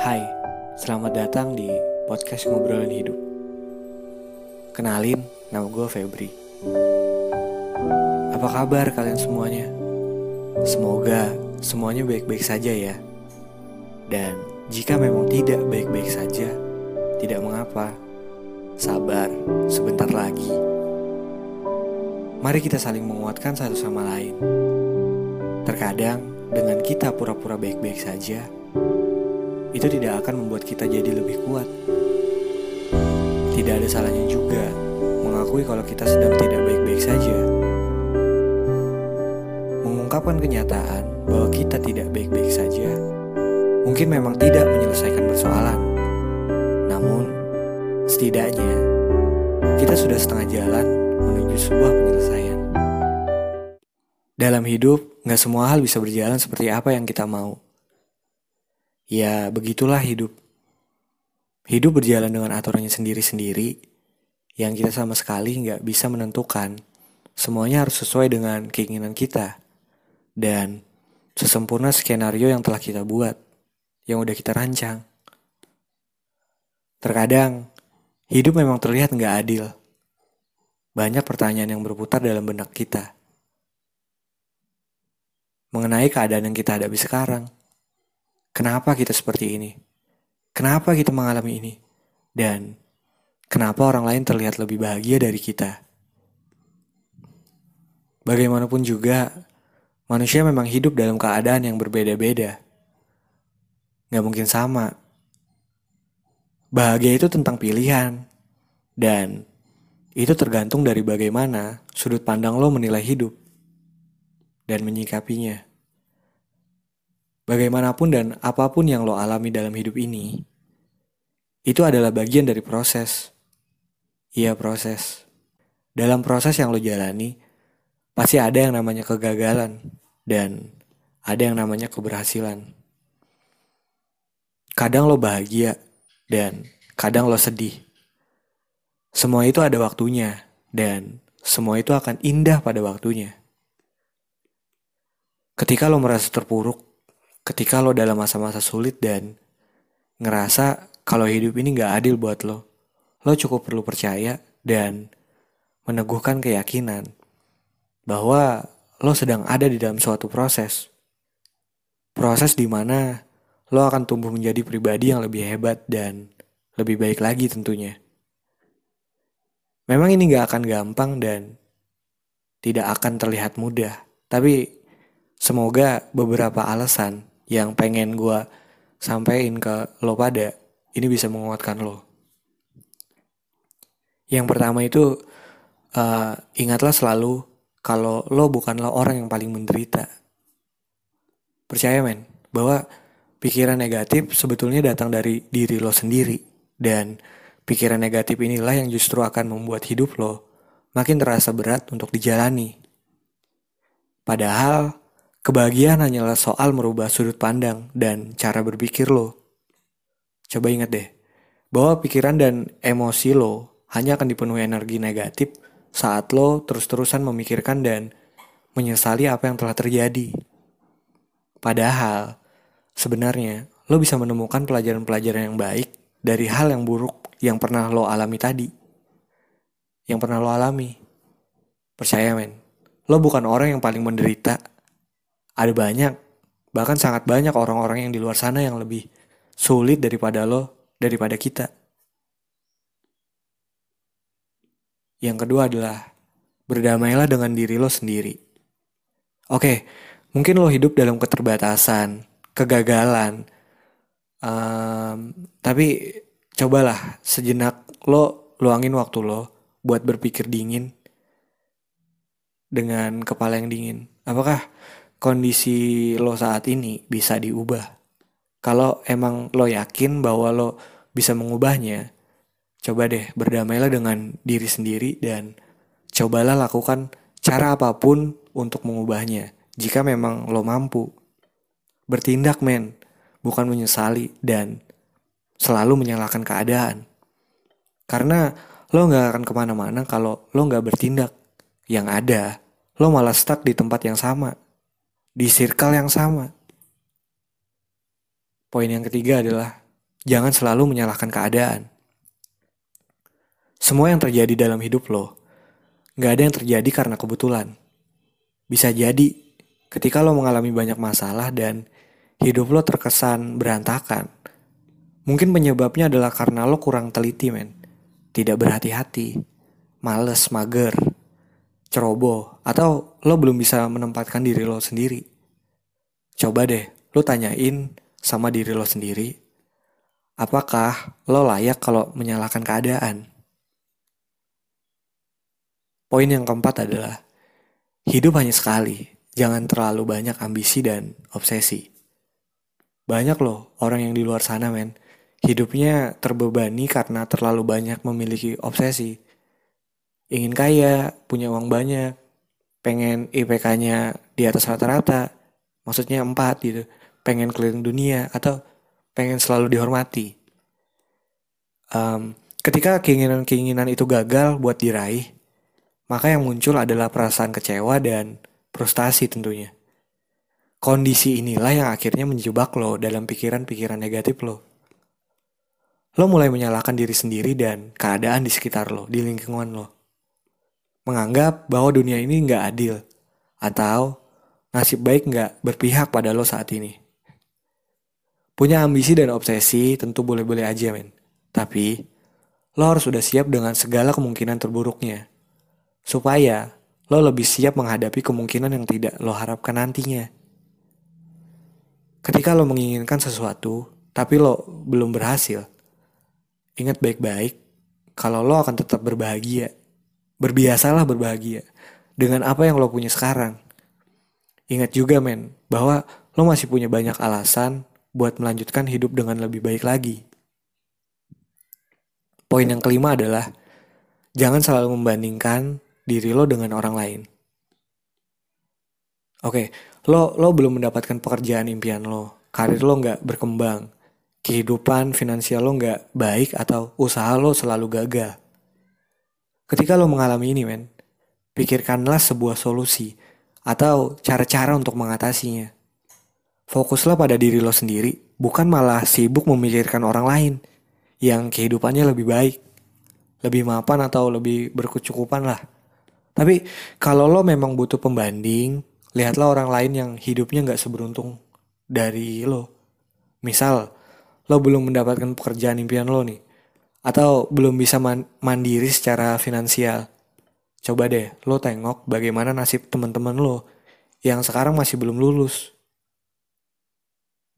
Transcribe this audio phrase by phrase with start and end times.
[0.00, 0.24] Hai,
[0.80, 1.68] selamat datang di
[2.08, 3.18] podcast Ngobrolin Hidup.
[4.72, 5.20] Kenalin,
[5.52, 6.32] nama gue Febri.
[8.32, 9.68] Apa kabar kalian semuanya?
[10.64, 12.96] Semoga semuanya baik-baik saja ya.
[14.08, 14.40] Dan
[14.72, 16.48] jika memang tidak baik-baik saja,
[17.20, 17.92] tidak mengapa.
[18.80, 19.28] Sabar,
[19.68, 20.48] sebentar lagi.
[22.40, 24.40] Mari kita saling menguatkan satu sama lain.
[25.68, 28.44] Terkadang, dengan kita pura-pura baik-baik saja,
[29.72, 31.64] itu tidak akan membuat kita jadi lebih kuat.
[33.56, 34.68] Tidak ada salahnya juga
[35.24, 37.36] mengakui kalau kita sedang tidak baik-baik saja.
[39.84, 42.88] Mengungkapkan kenyataan bahwa kita tidak baik-baik saja,
[43.88, 45.80] mungkin memang tidak menyelesaikan persoalan.
[46.92, 47.24] Namun,
[48.04, 48.76] setidaknya
[49.80, 52.58] kita sudah setengah jalan menuju sebuah penyelesaian.
[54.36, 57.71] Dalam hidup, nggak semua hal bisa berjalan seperti apa yang kita mau.
[59.12, 60.32] Ya, begitulah hidup.
[61.68, 63.76] Hidup berjalan dengan aturannya sendiri-sendiri,
[64.56, 66.80] yang kita sama sekali nggak bisa menentukan.
[67.36, 69.60] Semuanya harus sesuai dengan keinginan kita.
[70.32, 70.80] Dan
[71.36, 73.36] sesempurna skenario yang telah kita buat,
[74.08, 75.04] yang udah kita rancang.
[76.96, 77.68] Terkadang,
[78.32, 79.68] hidup memang terlihat nggak adil.
[80.96, 83.12] Banyak pertanyaan yang berputar dalam benak kita
[85.72, 87.48] mengenai keadaan yang kita hadapi sekarang.
[88.52, 89.70] Kenapa kita seperti ini?
[90.52, 91.72] Kenapa kita mengalami ini?
[92.32, 92.76] Dan
[93.48, 95.80] kenapa orang lain terlihat lebih bahagia dari kita?
[98.22, 99.32] Bagaimanapun juga,
[100.06, 102.60] manusia memang hidup dalam keadaan yang berbeda-beda.
[104.12, 104.92] Gak mungkin sama.
[106.68, 108.28] Bahagia itu tentang pilihan.
[108.92, 109.48] Dan
[110.12, 113.32] itu tergantung dari bagaimana sudut pandang lo menilai hidup
[114.68, 115.71] dan menyikapinya.
[117.42, 120.38] Bagaimanapun dan apa pun yang lo alami dalam hidup ini,
[121.62, 123.34] itu adalah bagian dari proses.
[124.34, 125.26] Iya proses.
[125.92, 127.38] Dalam proses yang lo jalani,
[128.14, 129.82] pasti ada yang namanya kegagalan
[130.22, 130.74] dan
[131.22, 132.74] ada yang namanya keberhasilan.
[134.72, 135.76] Kadang lo bahagia
[136.30, 136.66] dan
[136.96, 137.76] kadang lo sedih.
[139.12, 143.36] Semua itu ada waktunya dan semua itu akan indah pada waktunya.
[145.52, 146.80] Ketika lo merasa terpuruk,
[147.42, 149.34] ketika lo dalam masa-masa sulit dan
[150.22, 152.66] ngerasa kalau hidup ini gak adil buat lo,
[153.26, 155.10] lo cukup perlu percaya dan
[155.86, 157.10] meneguhkan keyakinan
[158.06, 158.66] bahwa
[159.02, 160.90] lo sedang ada di dalam suatu proses.
[162.12, 163.24] Proses di mana
[163.72, 166.30] lo akan tumbuh menjadi pribadi yang lebih hebat dan
[166.78, 167.98] lebih baik lagi tentunya.
[169.90, 171.58] Memang ini gak akan gampang dan
[172.62, 174.82] tidak akan terlihat mudah, tapi
[175.42, 178.48] Semoga beberapa alasan yang pengen gue
[178.96, 180.56] sampaikan ke lo pada
[180.96, 182.00] ini bisa menguatkan lo.
[184.32, 185.20] Yang pertama itu
[185.92, 187.44] uh, ingatlah selalu
[187.84, 190.08] kalau lo bukanlah orang yang paling menderita.
[191.68, 192.88] Percaya men bahwa
[193.42, 196.40] pikiran negatif sebetulnya datang dari diri lo sendiri
[196.80, 197.20] dan
[197.68, 200.48] pikiran negatif inilah yang justru akan membuat hidup lo
[200.96, 202.78] makin terasa berat untuk dijalani.
[204.22, 205.01] Padahal
[205.42, 209.42] Kebahagiaan hanyalah soal merubah sudut pandang dan cara berpikir lo.
[210.46, 211.10] Coba ingat deh,
[211.74, 215.50] bahwa pikiran dan emosi lo hanya akan dipenuhi energi negatif
[215.90, 218.14] saat lo terus-terusan memikirkan dan
[218.78, 220.30] menyesali apa yang telah terjadi.
[221.58, 222.38] Padahal,
[222.94, 225.90] sebenarnya lo bisa menemukan pelajaran-pelajaran yang baik
[226.22, 228.70] dari hal yang buruk yang pernah lo alami tadi.
[230.06, 230.94] Yang pernah lo alami.
[231.98, 232.62] Percaya men,
[233.10, 234.71] lo bukan orang yang paling menderita
[235.52, 236.12] ada banyak,
[236.72, 239.08] bahkan sangat banyak orang-orang yang di luar sana yang lebih
[239.52, 241.68] sulit daripada lo, daripada kita.
[245.22, 246.12] Yang kedua adalah
[246.66, 248.34] berdamailah dengan diri lo sendiri.
[249.52, 249.86] Oke,
[250.34, 252.26] mungkin lo hidup dalam keterbatasan,
[252.56, 253.46] kegagalan,
[254.42, 255.30] um,
[255.60, 256.18] tapi
[256.56, 259.40] cobalah sejenak lo luangin waktu lo
[259.82, 260.90] buat berpikir dingin
[262.72, 263.98] dengan kepala yang dingin.
[264.24, 264.64] Apakah
[265.22, 268.02] kondisi lo saat ini bisa diubah.
[268.58, 270.68] Kalau emang lo yakin bahwa lo
[271.14, 272.10] bisa mengubahnya,
[272.82, 275.54] coba deh berdamailah dengan diri sendiri dan
[276.10, 279.54] cobalah lakukan cara apa pun untuk mengubahnya.
[279.78, 281.14] Jika memang lo mampu,
[282.10, 282.98] bertindak men,
[283.46, 284.82] bukan menyesali dan
[285.54, 287.06] selalu menyalahkan keadaan.
[288.10, 288.50] Karena
[288.90, 291.30] lo gak akan ke mana-mana kalau lo gak bertindak.
[291.86, 292.42] Yang ada,
[292.98, 294.54] lo malah stuck di tempat yang sama
[295.32, 296.52] di circle yang sama.
[298.68, 299.80] Poin yang ketiga adalah
[300.28, 301.88] jangan selalu menyalahkan keadaan.
[303.80, 305.40] Semua yang terjadi dalam hidup lo,
[306.20, 307.74] gak ada yang terjadi karena kebetulan.
[308.68, 309.56] Bisa jadi,
[309.88, 311.88] ketika lo mengalami banyak masalah dan
[312.40, 314.30] hidup lo terkesan berantakan,
[315.26, 317.82] mungkin penyebabnya adalah karena lo kurang teliti, men.
[318.32, 319.36] Tidak berhati-hati,
[320.00, 320.96] males, mager,
[321.92, 325.20] ceroboh, atau lo belum bisa menempatkan diri lo sendiri.
[326.32, 329.36] Coba deh, lo tanyain sama diri lo sendiri,
[330.40, 333.28] apakah lo layak kalau menyalahkan keadaan?
[336.12, 337.24] Poin yang keempat adalah
[338.04, 339.08] hidup hanya sekali.
[339.32, 341.88] Jangan terlalu banyak ambisi dan obsesi.
[343.08, 344.92] Banyak loh orang yang di luar sana men.
[345.40, 349.21] Hidupnya terbebani karena terlalu banyak memiliki obsesi.
[350.32, 352.16] Ingin kaya, punya uang banyak,
[352.80, 355.28] pengen IPK-nya di atas rata-rata,
[355.84, 356.82] maksudnya empat gitu,
[357.20, 358.64] pengen keliling dunia atau
[359.12, 360.32] pengen selalu dihormati.
[361.92, 362.32] Um,
[362.64, 365.28] ketika keinginan-keinginan itu gagal buat diraih,
[366.08, 368.40] maka yang muncul adalah perasaan kecewa dan
[368.72, 369.70] frustasi tentunya.
[370.82, 374.64] Kondisi inilah yang akhirnya menjebak lo dalam pikiran-pikiran negatif lo.
[376.18, 380.01] Lo mulai menyalahkan diri sendiri dan keadaan di sekitar lo, di lingkungan lo.
[381.02, 383.02] Menganggap bahwa dunia ini nggak adil,
[383.58, 384.22] atau
[384.70, 386.98] nasib baik nggak berpihak pada lo saat ini.
[388.54, 391.10] Punya ambisi dan obsesi tentu boleh-boleh aja men.
[391.50, 391.98] Tapi,
[392.78, 395.32] lo harus sudah siap dengan segala kemungkinan terburuknya
[396.02, 396.74] supaya
[397.08, 400.26] lo lebih siap menghadapi kemungkinan yang tidak lo harapkan nantinya.
[402.22, 405.66] Ketika lo menginginkan sesuatu, tapi lo belum berhasil,
[406.78, 407.58] ingat baik-baik
[408.14, 409.74] kalau lo akan tetap berbahagia.
[410.42, 411.62] Berbiasalah berbahagia
[412.18, 413.62] dengan apa yang lo punya sekarang.
[414.66, 416.02] Ingat juga men, bahwa
[416.34, 420.26] lo masih punya banyak alasan buat melanjutkan hidup dengan lebih baik lagi.
[422.50, 423.48] Poin yang kelima adalah
[424.34, 427.20] jangan selalu membandingkan diri lo dengan orang lain.
[429.46, 429.70] Oke,
[430.10, 433.88] lo lo belum mendapatkan pekerjaan impian lo, karir lo nggak berkembang,
[434.42, 438.41] kehidupan finansial lo nggak baik atau usaha lo selalu gagal.
[439.66, 440.88] Ketika lo mengalami ini, men,
[441.56, 443.16] pikirkanlah sebuah solusi
[443.62, 445.70] atau cara-cara untuk mengatasinya.
[446.66, 450.52] Fokuslah pada diri lo sendiri, bukan malah sibuk memikirkan orang lain
[451.22, 452.56] yang kehidupannya lebih baik,
[453.44, 455.60] lebih mapan atau lebih berkecukupan lah.
[456.32, 456.64] Tapi
[456.96, 458.80] kalau lo memang butuh pembanding,
[459.12, 461.36] lihatlah orang lain yang hidupnya nggak seberuntung
[461.84, 462.72] dari lo.
[463.44, 463.92] Misal,
[464.48, 466.40] lo belum mendapatkan pekerjaan impian lo nih,
[467.02, 470.06] atau belum bisa man mandiri secara finansial.
[470.82, 473.66] Coba deh, lo tengok bagaimana nasib teman-teman lo
[474.22, 475.74] yang sekarang masih belum lulus.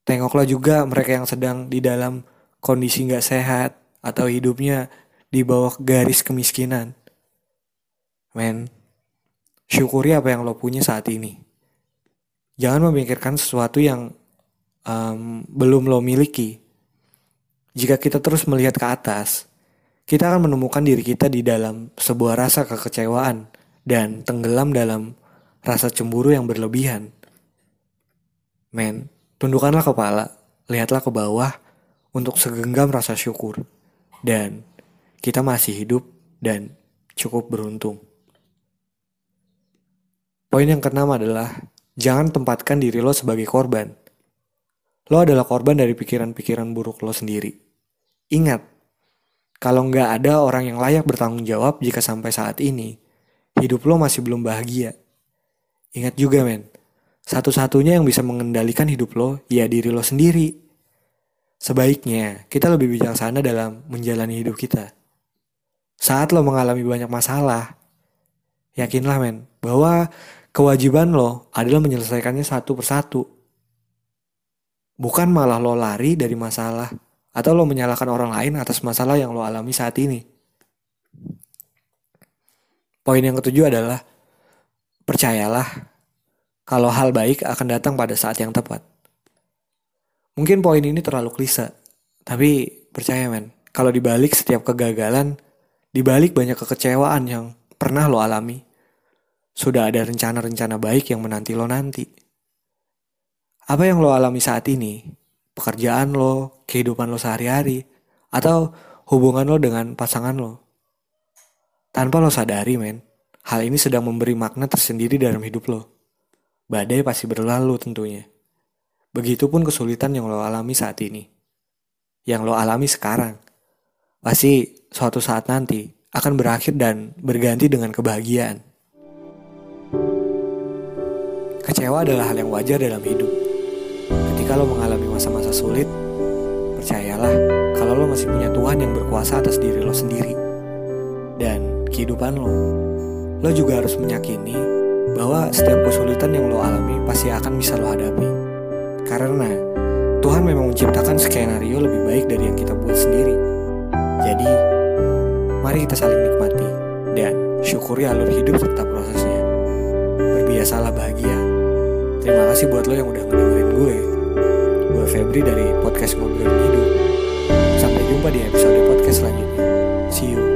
[0.05, 2.25] Tengoklah juga mereka yang sedang di dalam
[2.61, 3.71] kondisi nggak sehat
[4.05, 4.93] atau hidupnya
[5.29, 6.93] di bawah garis kemiskinan.
[8.37, 8.69] Men,
[9.69, 11.41] syukuri apa yang lo punya saat ini.
[12.61, 14.13] Jangan memikirkan sesuatu yang
[14.85, 16.64] um, belum lo miliki.
[17.75, 19.51] Jika kita terus melihat ke atas,
[20.07, 23.51] kita akan menemukan diri kita di dalam sebuah rasa kekecewaan
[23.83, 25.19] dan tenggelam dalam
[25.59, 27.11] rasa cemburu yang berlebihan.
[28.71, 29.11] Men,
[29.43, 30.39] tundukkanlah kepala,
[30.71, 31.51] lihatlah ke bawah
[32.15, 33.67] untuk segenggam rasa syukur.
[34.23, 34.63] Dan
[35.19, 36.07] kita masih hidup
[36.39, 36.79] dan
[37.19, 37.99] cukup beruntung.
[40.47, 41.51] Poin yang keenam adalah
[41.99, 43.91] jangan tempatkan diri lo sebagai korban.
[45.11, 47.64] Lo adalah korban dari pikiran-pikiran buruk lo sendiri.
[48.35, 48.67] Ingat,
[49.63, 52.99] kalau nggak ada orang yang layak bertanggung jawab jika sampai saat ini,
[53.55, 54.99] hidup lo masih belum bahagia.
[55.95, 56.67] Ingat juga men,
[57.23, 60.51] satu-satunya yang bisa mengendalikan hidup lo ya diri lo sendiri.
[61.63, 64.91] Sebaiknya kita lebih bijaksana dalam menjalani hidup kita.
[65.95, 67.79] Saat lo mengalami banyak masalah,
[68.75, 70.11] yakinlah men, bahwa
[70.51, 73.23] kewajiban lo adalah menyelesaikannya satu persatu.
[74.99, 76.91] Bukan malah lo lari dari masalah
[77.35, 80.23] atau lo menyalahkan orang lain atas masalah yang lo alami saat ini.
[83.05, 84.01] Poin yang ketujuh adalah
[85.05, 85.67] percayalah
[86.65, 88.81] kalau hal baik akan datang pada saat yang tepat.
[90.35, 91.71] Mungkin poin ini terlalu klise,
[92.25, 95.37] tapi percaya men, kalau dibalik setiap kegagalan,
[95.95, 97.45] dibalik banyak kekecewaan yang
[97.77, 98.65] pernah lo alami,
[99.55, 102.03] sudah ada rencana-rencana baik yang menanti lo nanti.
[103.71, 105.05] Apa yang lo alami saat ini,
[105.55, 107.87] pekerjaan lo, kehidupan lo sehari-hari,
[108.35, 108.75] atau
[109.09, 110.61] hubungan lo dengan pasangan lo.
[111.95, 113.01] Tanpa lo sadari men,
[113.47, 115.81] hal ini sedang memberi makna tersendiri dalam hidup lo.
[116.67, 118.27] Badai pasti berlalu tentunya.
[119.15, 121.31] Begitupun kesulitan yang lo alami saat ini.
[122.25, 123.37] yang lo alami sekarang
[124.25, 125.85] pasti suatu saat nanti
[126.17, 128.65] akan berakhir dan berganti dengan kebahagiaan.
[131.65, 133.34] Kecewa adalah hal yang wajar dalam hidup.
[134.45, 135.89] Ketika lo mengalami masa-masa sulit,
[136.77, 137.33] percayalah
[137.81, 140.37] kalau lo masih punya Tuhan yang berkuasa atas diri lo sendiri.
[141.41, 142.53] Dan kehidupan lo,
[143.41, 144.53] lo juga harus meyakini
[145.17, 148.29] bahwa setiap kesulitan yang lo alami pasti akan bisa lo hadapi.
[149.09, 149.49] Karena
[150.21, 153.41] Tuhan memang menciptakan skenario lebih baik dari yang kita buat sendiri.
[154.29, 154.51] Jadi,
[155.65, 156.69] mari kita saling nikmati
[157.17, 157.33] dan
[157.65, 159.41] syukuri alur hidup serta prosesnya.
[160.21, 161.33] Berbiasalah bahagia.
[162.21, 164.14] Terima kasih buat lo yang udah ngedengerin gue.
[165.05, 166.89] Gue Febri dari podcast Ngobrolin Hidup.
[167.77, 169.69] Sampai jumpa di episode podcast selanjutnya.
[170.09, 170.54] See you.